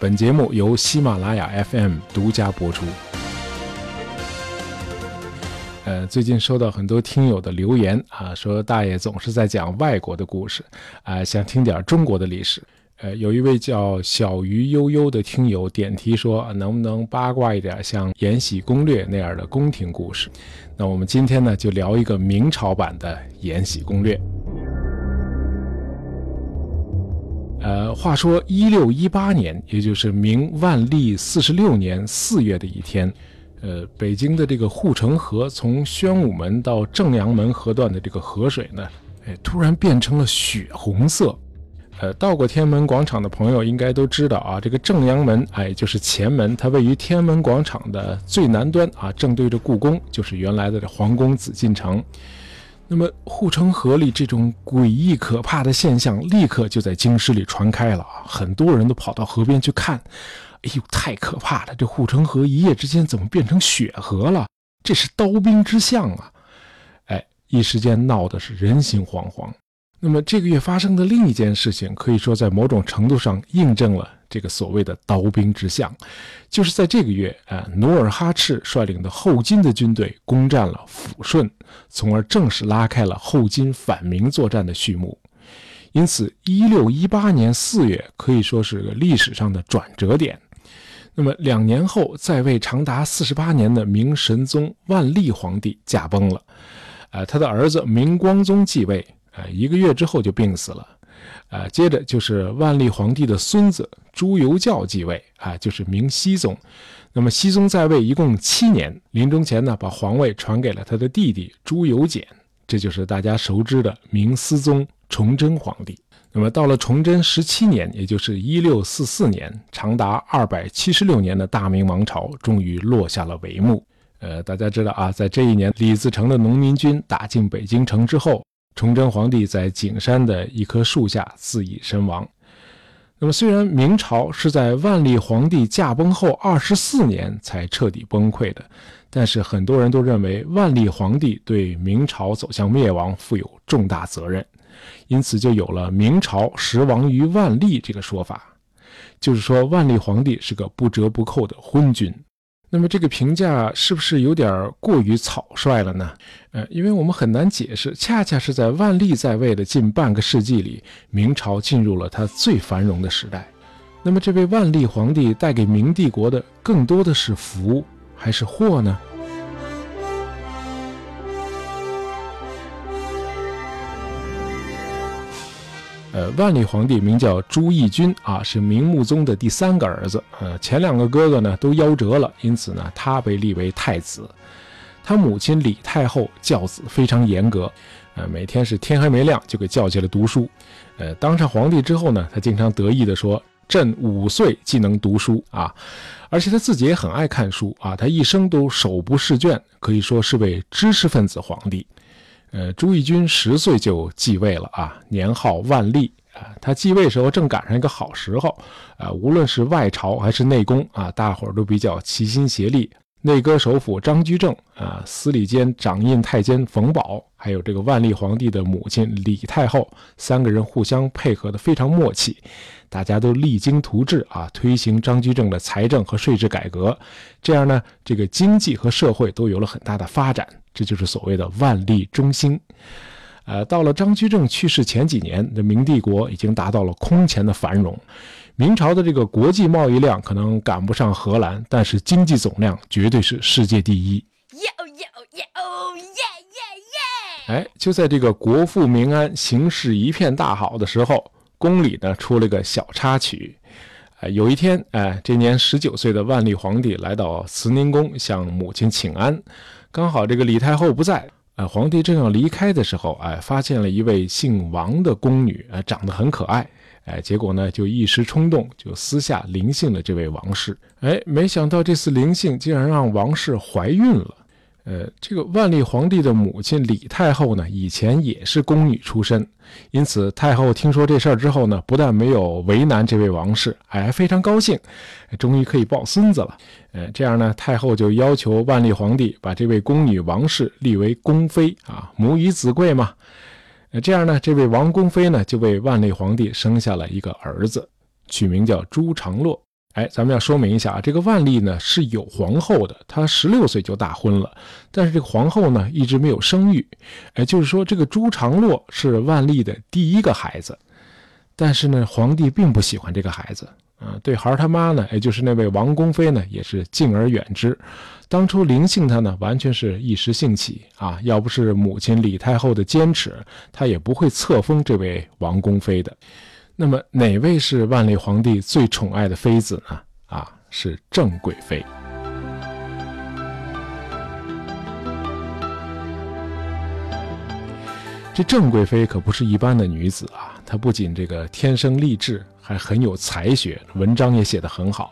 [0.00, 2.86] 本节目由喜马拉雅 FM 独家播出。
[5.84, 10.64] 呃，最近收到很多听友的留言啊，说大爷总是在讲外国的故事，
[11.02, 12.62] 啊，想听点中国的历史。
[12.98, 20.30] 呃，有一位叫小鱼悠悠的听友点题说，能不能八卦一点像《延禧攻略》那样的宫廷故事？
[20.76, 24.14] 那我们今天呢，就聊一个明朝版的《延禧攻略》。
[27.68, 33.12] 呃，话说一六一八年，也就是明万历四十六年四月的一天。
[33.60, 38.88] 呃，北京的这个护城河从宣武门到正阳门河段的这个河水呢，
[39.26, 41.38] 哎，突然变成了血红色。
[42.00, 52.02] 呃，到过天安门广场的朋友应该都知道啊，这个正阳门，哎，就是前门，它位于天安门广场的最南端啊，正对着故宫，就是原来的这皇宫紫禁城。
[52.90, 60.00] 那么护城河里这种诡异可怕的现象，立刻就在京师里传开了啊，很多人都跑到河边去看。
[60.62, 61.74] 哎呦，太可怕了！
[61.76, 64.46] 这护城河一夜之间怎么变成血河了？
[64.82, 66.32] 这是刀兵之相啊！
[67.04, 69.48] 哎，一时间闹得是人心惶惶。
[70.00, 75.94] 那么这个月发生的另一件事情，可以说在某种程度上印证了这个所谓的刀兵之相，
[76.48, 81.48] 就是在这个月啊，努尔哈赤率领的后金的军队攻占了抚顺，
[81.88, 85.18] 从而正式拉开了后金反明作战的序幕。
[85.92, 90.38] 因此，一六一八年四月可以说是个历史上的转折点。
[91.14, 96.40] 那么两年后，在位长达四十八年的明神宗万历皇帝驾崩了，
[97.10, 100.86] 呃，他的儿子明光宗继位，呃，一个月之后就病死了，
[101.50, 106.56] 呃，接着就是万历皇帝的孙子朱由校继位，啊，就是明熹宗。
[107.12, 112.26] 那么熹宗在位一共七年，临终前呢，把皇位传给了他的弟弟朱由检，
[112.66, 115.98] 这就是大家熟知的明思宗崇祯皇帝。
[116.30, 123.82] 那么到了崇祯十七年，也就是一六四四年，长达二百七十六年的大明王朝终于落下了帷幕。
[124.20, 128.44] 呃，大家知道啊，在这一年，李自成的农民军打进北京城之后，
[128.78, 132.24] 崇祯皇帝在景山的一棵树下自缢身亡。
[133.18, 138.64] 那么，虽然明朝是在万历皇帝驾崩后二十四年才彻底崩溃的，
[139.10, 144.46] 但是很多人都认为万历皇帝对明朝走向灭亡负有重大责任。
[145.08, 148.44] 因此，就有了“明朝实亡于万历”这个说法，
[149.18, 152.14] 就是说万历皇帝是个不折不扣的昏君。
[152.70, 156.12] 那么，这个评价是不是有点过于草率了呢？
[156.52, 163.48] 呃，因为我们很难解释，恰恰是在万历在位的近半个世纪里，明朝进入了它最繁荣的时代。
[164.02, 167.82] 那么，这位万历皇帝带给明帝国的更多的是福
[168.14, 168.98] 还是祸呢？
[176.18, 180.20] 呃，万历皇帝名叫朱翊钧啊，是明穆宗的第三个儿子。
[180.40, 184.28] 呃，前两个哥哥呢都夭折了，因此呢，他被立为太子。
[185.04, 187.72] 他母亲李太后教子非常严格，
[188.16, 190.50] 呃，每天是天还没亮就给叫起来读书。
[190.96, 195.72] 呃，当上皇帝之后呢，他经常得意地说：“朕五岁即能读书啊！”
[196.30, 201.86] 而且他自己也很爱看书啊，他一生都手不释卷，可以说是位知识分子皇帝。
[202.50, 206.54] 呃，朱翊钧十岁就继位了啊，年号万历啊。
[206.60, 208.56] 他继位时候正赶上一个好时候
[208.96, 212.90] 啊，无论是外朝还是内宫啊，大伙儿都比较齐心协力。
[213.20, 222.36] 内阁首辅张居正啊，司礼监掌印太监冯保，还有这个万历皇帝的母亲李太后，三个人互相配合的非常默契，
[222.88, 226.96] 大家都励精图治啊，推行张居正的财政和税制改革，
[227.42, 230.46] 这样呢，这个经济和社会都有了很大的发展。
[230.72, 232.58] 这就是所谓的万历中兴，
[233.46, 237.98] 呃，到了张居正去世前几年，这明帝国已经达到了空前的繁荣。
[238.60, 244.16] 明朝的这个国际贸易量可能赶不上荷兰，但是经济总量绝对是世界第一。
[244.50, 245.44] 哟哟哟耶
[245.94, 246.22] 耶
[247.46, 247.54] 耶耶！
[247.54, 253.56] 哎，就在这个国富民安、形势一片大好的时候，宫里呢出了个小插曲。
[254.18, 259.40] 哎，有一天，哎，这年十九岁的万历皇帝来到慈宁宫向母亲请安。
[259.92, 266.68] 刚好这个李太后不在，呃，皇帝正要离开的时候，哎，发现了一位姓王的宫女，呃，长得很可爱，
[267.08, 274.34] 哎，结果呢，就一时冲动，就私下临幸了这位王氏，哎，没想到这次临幸竟然让王氏怀孕了。
[274.84, 279.46] 呃，这个万历皇帝的母亲李太后呢，以前也是宫女出身，
[279.90, 284.78] 因此太后听说这事儿之后呢，不但没有为难这位王氏，还非常高兴，
[285.38, 286.56] 终于可以抱孙子了。
[286.92, 293.12] 呃，这样呢，太后就要求万历皇帝把这位宫女王氏立为宫妃啊，母以子贵嘛。
[293.90, 297.88] 呃，这样呢，这位王宫妃呢，就为万历皇帝生下了一个儿子，
[298.28, 299.60] 取名叫朱常洛。
[299.94, 304.54] 哎，咱们要说明一下啊，这个万历呢是有皇后的，她十六岁就大婚了，
[304.90, 306.86] 但是这个皇后呢一直没有生育，
[307.34, 310.78] 哎，就是说这个朱常洛是万历的第一个孩子，
[311.56, 313.66] 但是呢，皇帝并不喜欢这个孩子。
[313.98, 317.76] 啊，对孩儿他妈呢，也就是那位王宫妃呢，也是敬而远之。
[318.28, 323.34] 当初临幸他呢，完全是一时兴起啊，要不是母亲李太后的坚持，
[323.72, 326.16] 他也不会册封这位王宫妃的。
[326.76, 330.00] 那么，哪位是万历皇帝最宠爱的妃子呢？
[330.26, 331.84] 啊，是郑贵妃。
[338.38, 342.40] 这郑贵妃可不是一般的女子啊，她不仅这个天生丽质。
[342.60, 345.10] 还很有才学，文章也写得很好。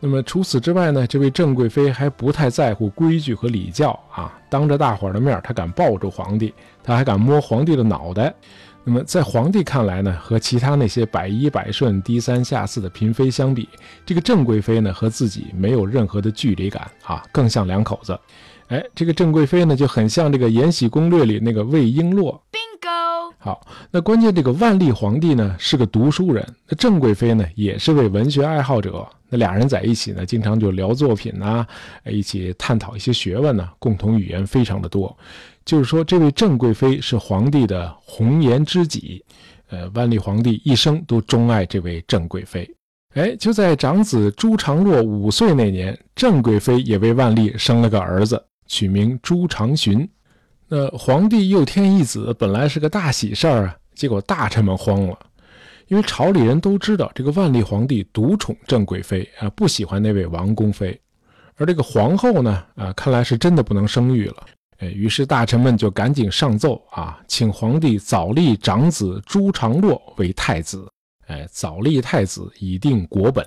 [0.00, 4.36] 那么除此之外呢，这位郑贵妃还不太在乎规矩和礼教啊。
[4.50, 8.34] 当着大伙儿的面，她敢抱住皇帝，她还敢摸皇帝的脑袋。
[8.84, 13.68] 那么在皇帝看来呢，和其他那些百依百顺、低三下四的嫔妃相比，
[14.06, 18.18] 这个郑贵妃呢和自己没有任何的距离感啊，更像两口子。
[18.68, 22.38] 哎，这个郑贵妃呢就很像这个《延禧攻略》里那个魏璎珞。
[23.40, 31.64] 好，那关键这个万历皇帝呢是个读书人，那郑贵妃呢也是位文学爱好者，那俩人在一起呢，经常就聊作品呐，
[32.04, 35.16] 一起探讨一些学问呢，共同语言非常的多。
[35.68, 39.22] 就是说，这位郑贵妃是皇帝的红颜知己，
[39.68, 42.66] 呃，万历皇帝一生都钟爱这位郑贵妃。
[43.12, 50.08] 哎，就在长子朱常洛五岁那年，郑贵妃也为万历生了个儿子，取名朱常洵。
[50.68, 55.18] 那皇帝又添一子，本来是个大喜事儿啊，结果大臣们慌了，
[55.88, 60.98] 因为朝里人都知道这个万历皇帝独宠郑贵妃啊，不喜欢那位王宫妃，
[61.56, 64.46] 而这个皇后呢，啊，看来是真的不能生育了，
[64.78, 70.88] 哎，于是大臣们就赶紧上奏啊，请皇帝早立长子朱常洛为太子，
[71.26, 73.44] 哎，早立太子以定国本。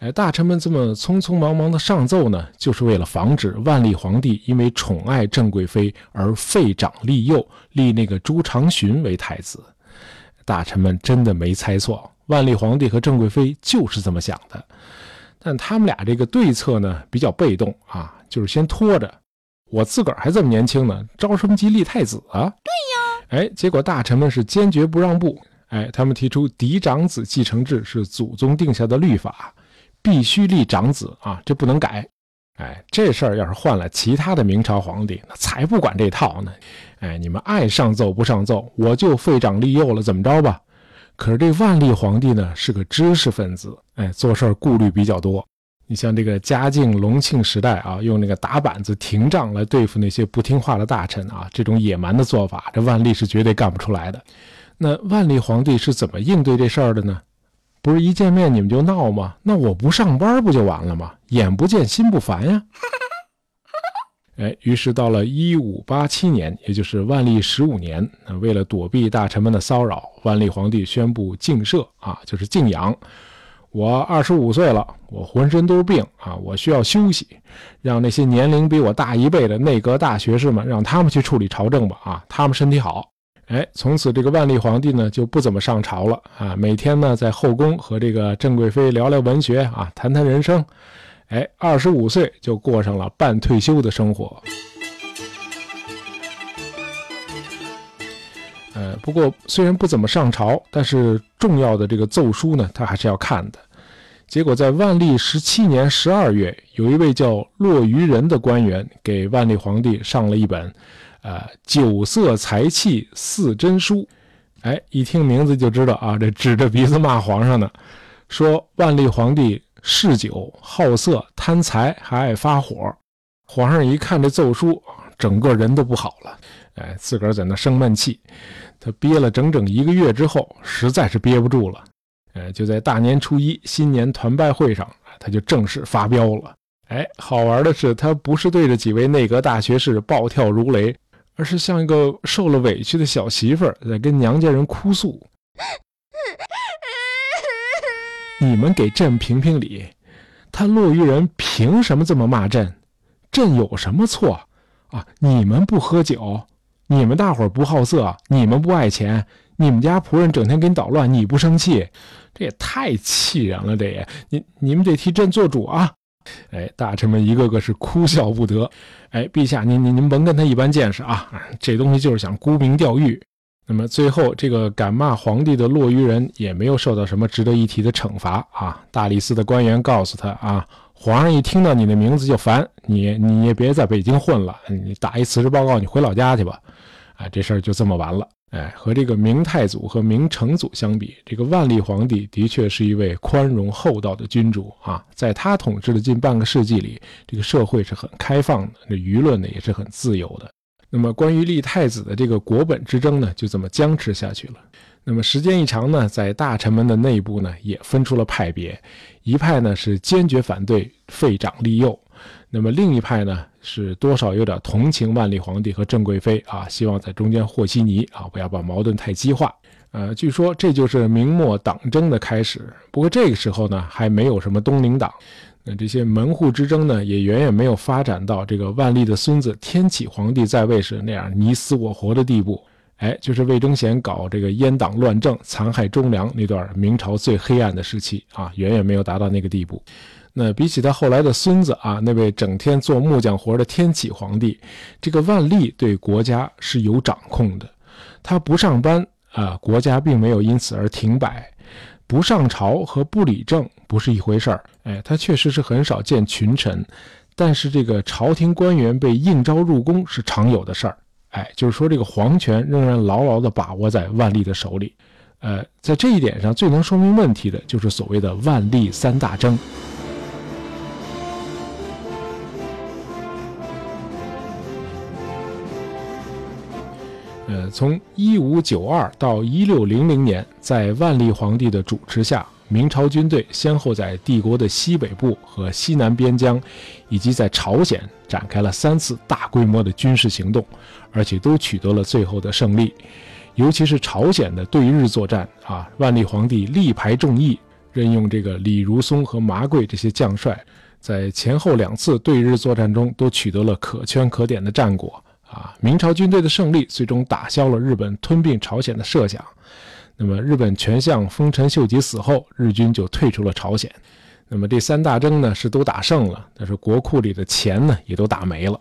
[0.00, 9.58] 哎，大臣们这么匆匆忙忙的上奏呢，就是为了防止万历皇帝因为宠爱郑贵妃而废长立幼，立那个朱常洵为太子。
[10.44, 14.62] 大臣们真的没猜错，万历皇帝和郑贵妃就是这么想的。
[15.38, 19.10] 但他们俩这个对策呢，比较被动啊，就是先拖着。
[19.74, 22.42] 我自个儿还这么年轻呢，着什么急立太子啊？
[22.62, 22.70] 对
[23.40, 23.42] 呀。
[23.42, 25.36] 哎，结果大臣们是坚决不让步。
[25.70, 29.52] 哎，他们提出嫡长子继承制是祖宗定下的律法。
[30.00, 32.06] 必须立长子啊，这不能改。
[32.58, 36.52] 哎，这事儿要是换了其他的明朝皇帝，那才不管这套呢。
[37.00, 40.60] 哎，你们爱上奏不上奏，我就废长立幼了，怎么着吧？
[41.16, 45.44] 可是这万历皇帝呢，是个知识分子，哎，做事儿顾虑比较多。
[45.86, 54.22] 你像这个嘉靖、隆庆时代啊，用那个打板子、廷杖来对付那些不听话的大臣啊，这种野蛮的做法，这万历是绝对干不出来的。
[54.78, 57.20] 那万历皇帝是怎么应对这事儿的呢？
[57.82, 59.36] 不是一见面你们就闹吗？
[59.42, 61.12] 那我不上班不就完了吗？
[61.28, 62.62] 眼不见心不烦呀！
[64.36, 68.10] 哎，于是到了一五八七年，也就是万历十五年，
[68.40, 72.96] 为了躲避大臣们的骚扰，万历皇帝宣布静赦啊，就是静养。
[73.74, 77.26] 我二十五岁了，我浑身都是病啊，我需要休息，
[77.82, 83.10] 让那些年龄比我大一倍的内阁大学士们，让他们去处理朝政吧啊，他们身体好。
[83.48, 90.64] 哎，从此这个万历皇帝呢就不怎么上朝了啊，每天呢在后宫和这个郑贵妃聊聊文学啊，谈谈人生。
[91.30, 94.40] 哎，二十五岁就过上了半退休的生活。
[98.74, 103.58] 呃，不过虽然不怎么上朝，但是重要的这个奏书呢，他还是要看的。
[104.26, 110.72] 结果在万历十七年十二月，有一位叫骆于仁的官员给万历皇帝上了一本。
[111.22, 114.06] 呃，酒色财气四真书，
[114.60, 117.70] 哎，一听名字就知道啊，这指着鼻子骂皇上呢，
[118.28, 122.94] 说万历皇帝嗜酒好色贪财，还爱发火。
[123.46, 124.82] 皇上一看这奏书，
[125.16, 126.36] 整个人都不好了，
[126.74, 128.20] 哎，自个儿在那生闷气，
[128.78, 131.84] 他憋了整整一个月之后，实在是憋不住了，
[132.34, 136.54] 哎，就在大年初一新年团拜会上，他就正式发飙了。
[136.88, 140.94] 哎，好玩的是，他不是对着几位内阁大学士暴跳如雷。
[141.36, 145.20] 而是像一个受了委屈的小媳妇儿在跟娘家人哭诉
[148.40, 149.84] ：“你们给朕评评理，
[150.52, 152.72] 他落于人凭什么这么骂朕？
[153.32, 154.40] 朕有什么错
[154.90, 155.04] 啊？
[155.18, 156.40] 你们不喝酒，
[156.86, 159.24] 你们大伙不好色，你们不爱钱，
[159.56, 161.86] 你们家仆人整天给你捣乱，你不生气？
[162.34, 163.76] 这也太气人了！
[163.76, 165.92] 这也，你你们得替朕做主啊！”
[166.50, 168.70] 哎，大臣们一个个是哭笑不得。
[169.10, 171.30] 哎，陛下，您您您甭跟他一般见识啊！
[171.60, 173.22] 这东西就是想沽名钓誉。
[173.66, 178.82] 那么最后，这个敢骂皇帝的落愚人也没有受到什么值得一提的惩罚啊。
[178.90, 186.58] 大理寺的官员告诉他啊，皇上一听到你的名字就烦，你你也别在北京混了，你打一辞职报告，你回老家去吧。
[187.24, 188.28] 啊，这事儿就这么完了。
[188.50, 195.04] 哎，和这个明太祖和明成祖相比，这个万历皇帝的确是一位宽容厚道的君主啊。
[195.14, 200.48] 在他统治的近半个世纪里，这个社会是很开放的，这舆论呢也是很自由的。
[200.88, 204.54] 那么，关于立太子的这个国本之争呢，就这么僵持下去了。
[205.02, 208.80] 那么时间一长呢，在大臣们的内部呢，也分出了派别，
[209.24, 211.98] 一派呢是坚决反对废长立幼，
[212.48, 219.52] 那么另一派呢是多少有点同情万历皇帝和郑贵妃啊，希望在中间和稀泥啊，不要把矛盾太激化。
[219.90, 222.60] 呃，据说这就是明末党争的开始。
[222.90, 225.12] 不过这个时候呢，还没有什么东林党。
[225.62, 232.62] 那这些门户之争呢，也远远没有发展到这个万历的孙子天启皇帝在位时那样你死我活的地步。
[232.98, 239.82] 哎，就是魏忠贤搞这个阉党乱政、残害忠良那段明朝最黑暗的时期啊，远远没有达到那个地步。
[240.36, 244.58] 那比起他后来的孙子啊，那位整天做木匠活的天启皇帝，
[245.00, 247.70] 这个万历对国家是有掌控的。
[248.20, 251.48] 他不上班啊，国家并没有因此而停摆。
[252.06, 256.84] 不上朝和不理政不是一回事儿，哎，他确实是很少见群臣，
[257.36, 260.98] 但是这个朝廷官员被应召入宫是常有的事儿，
[261.30, 264.94] 哎，就是说这个皇权仍然牢牢地把握在万历的手里，
[265.38, 269.56] 呃，在这一点上最能说明问题的就是所谓的万历三大征。
[277.46, 286.58] 呃，从一五九二到一六零零年，在万历皇帝的主持下，明朝军队先后在帝国的西北部和西南边疆，
[287.10, 290.64] 以及在朝鲜展开了三次大规模的军事行动，
[291.12, 292.94] 而且都取得了最后的胜利。
[293.56, 297.58] 尤其是朝鲜的对日作战啊，万历皇帝力排众议，
[297.92, 300.58] 任用这个李如松和麻贵这些将帅，
[300.98, 305.22] 在前后两次对日作战中都取得了可圈可点的战果。
[305.54, 309.42] 啊，明朝军队的胜利最终打消了日本吞并朝鲜的设想。
[310.16, 313.90] 那么，日本权相丰臣秀吉死后，日军就退出了朝鲜。
[314.48, 318.80] 那么，这三大征呢是都打胜了，但是国库里的钱呢也都打没了。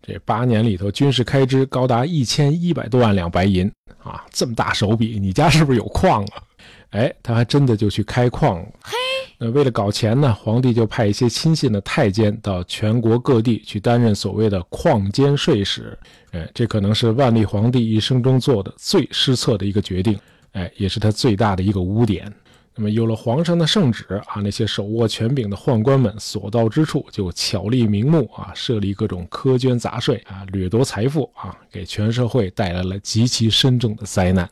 [0.00, 3.70] 这八年里头，军事开支高达一千一百多万两白银
[4.02, 4.24] 啊！
[4.30, 6.42] 这么大手笔，你家是不是有矿啊？
[6.90, 8.66] 哎，他还真的就去开矿了。
[8.82, 9.11] 嘿。
[9.44, 15.98] 那为了搞钱呢，皇帝就派一些亲信的太监到全国各地去担任所谓的矿监税使。
[16.30, 20.16] 哎，这可能是万历皇帝一生中做的最失策的一个决定，
[20.52, 22.32] 哎，也是他最大的一个污点。
[22.76, 34.48] 那么有了皇上的圣旨啊，那些手握权柄的宦官们所到之处就巧立名目啊，设立各种苛捐杂税啊，掠夺财富啊，给全社会带来了极其深重的灾难。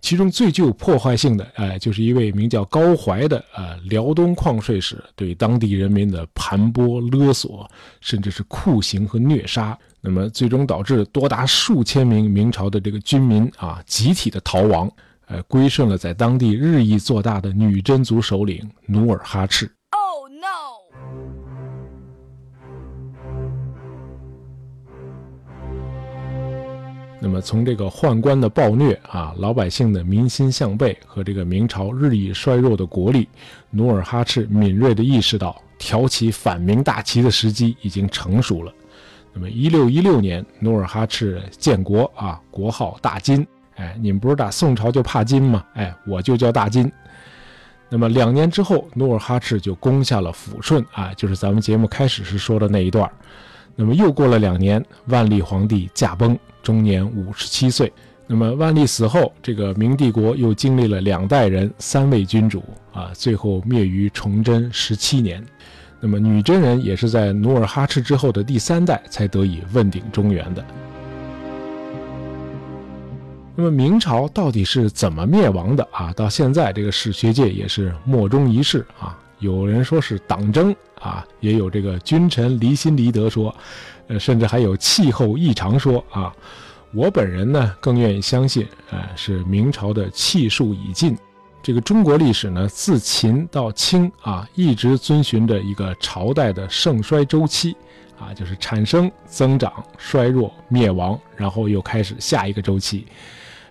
[0.00, 9.78] 其中最具有破坏性的，哎，就是一位名叫高怀的，呃，辽东矿税使对当地人民的盘剥勒索，甚至是酷刑和虐杀。
[10.00, 14.90] 那么，最终导致多达数千名明朝的这个军民啊，集体的逃亡，
[15.26, 19.70] 呃，归顺了在当地日益做大的女真族首领努尔哈赤。
[27.22, 33.28] 那么，从这个宦官的暴虐啊，老百姓的民心向背和这个明朝日益衰弱的国力，
[33.68, 38.72] 努尔哈赤敏锐地意识到挑起反明大旗的时机已经成熟了。
[39.34, 43.46] 那么，一六一六年，努尔哈赤建国啊，国号大金。
[43.76, 45.62] 哎，你们不是打宋朝就怕金吗？
[45.74, 46.90] 哎，我就叫大金。
[47.90, 53.10] 那么两年之后，努尔哈赤就攻下了抚顺啊，就是咱们节目开始时说的那一段。
[53.76, 56.38] 那么又过了两年，万历皇帝驾崩。
[56.62, 57.92] 终年五十七岁。
[58.26, 62.62] 那么万历死后，这个明帝国又经历了两代人、三位君主
[62.92, 65.44] 啊，最后灭于崇祯十七年。
[65.98, 70.64] 那么女真人也是在努尔哈赤之后的第三代才得以问鼎中原的。
[73.56, 76.12] 那么明朝到底是怎么灭亡的啊？
[76.12, 79.18] 到现在这个史学界也是莫衷一是啊。
[79.40, 83.52] 有人说是党争啊，也有这个君臣离心离德说。
[84.10, 86.34] 呃，甚至还有气候异常说啊，
[86.92, 91.16] 我本人呢更愿意相信，呃，是明朝的气数已尽。
[91.62, 97.76] 这个中国历史呢，自秦到清啊，一直遵循着一个朝代的盛衰周期，
[98.18, 103.06] 啊，就是产生、增长、衰弱、灭亡，然后又开始下一个周期。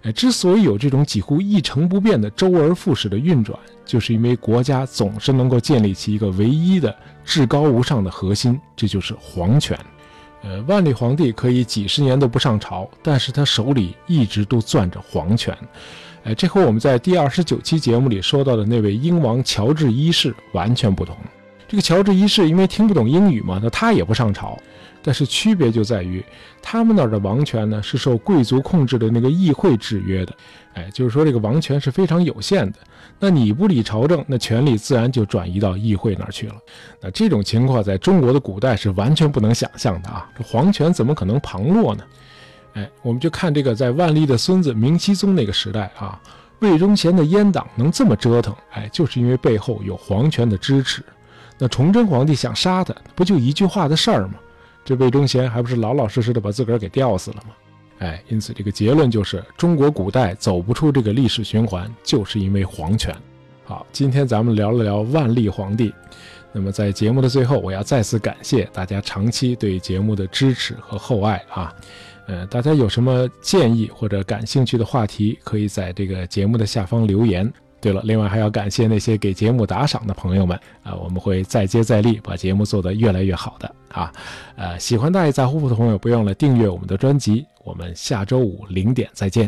[0.04, 9.78] 呃，之所以有这种几乎一成不变的周而复始的运转，就是因为国家总是能够建立起一个唯一的至高无上的核心，这就是皇权。
[10.42, 15.58] 呃，万历皇帝可以几十年都不上朝，但是他手里一直都攥着皇权。
[16.24, 21.16] 哎，这和我们在第二十九期节目里说到的那位英王乔治一世完全不同。
[21.68, 24.58] 这个乔治一世因为听不懂英语嘛，那他也不上朝。
[25.10, 26.24] 但是区别就在于，
[26.62, 30.36] 他们那儿的王权呢是受贵族控制的那个议会制约的。
[30.76, 32.78] 哎，就是说这个王权是非常有限的。
[33.18, 36.54] 那你不理朝政，那权力自然就转移到议会那儿去了。
[37.02, 40.30] 那这种情况在中国的古代是完全不能想象的啊！
[40.38, 42.04] 这皇权怎么可能旁落呢？
[42.76, 46.22] 哎，我们就看这个在万历的孙子明熹宗那个时代啊，
[46.60, 51.04] 魏忠贤的阉党能这么折腾，哎，就是因为背后有皇权的支持。
[51.58, 54.36] 那崇祯皇帝想杀他，不就一句话的事儿吗？
[54.84, 57.54] 这魏忠贤还不是老老实实的把自个儿给吊死了吗？
[58.00, 63.14] 哎，因此这个结论就是，中国古代走不出这个历史循环，就是因为皇权。
[63.66, 65.94] 好，今天咱们聊了聊万历皇帝。
[66.52, 71.76] 那么在节目的最后，我要再次感谢大家长期对节目的支持和厚爱啊。
[72.26, 77.52] 呃，大家有什么建议或者感兴趣的话题，可以在这个节目的下方留言。
[77.80, 84.12] 对了，另外还要感谢那些给节目打赏的朋友们啊，我们会再接再厉，把节目做得越来越好的啊。
[84.56, 87.46] 呃，喜欢大爷杂货铺的朋友，不用了订阅我们的专辑。
[87.64, 89.48] 我们下周五零点再见。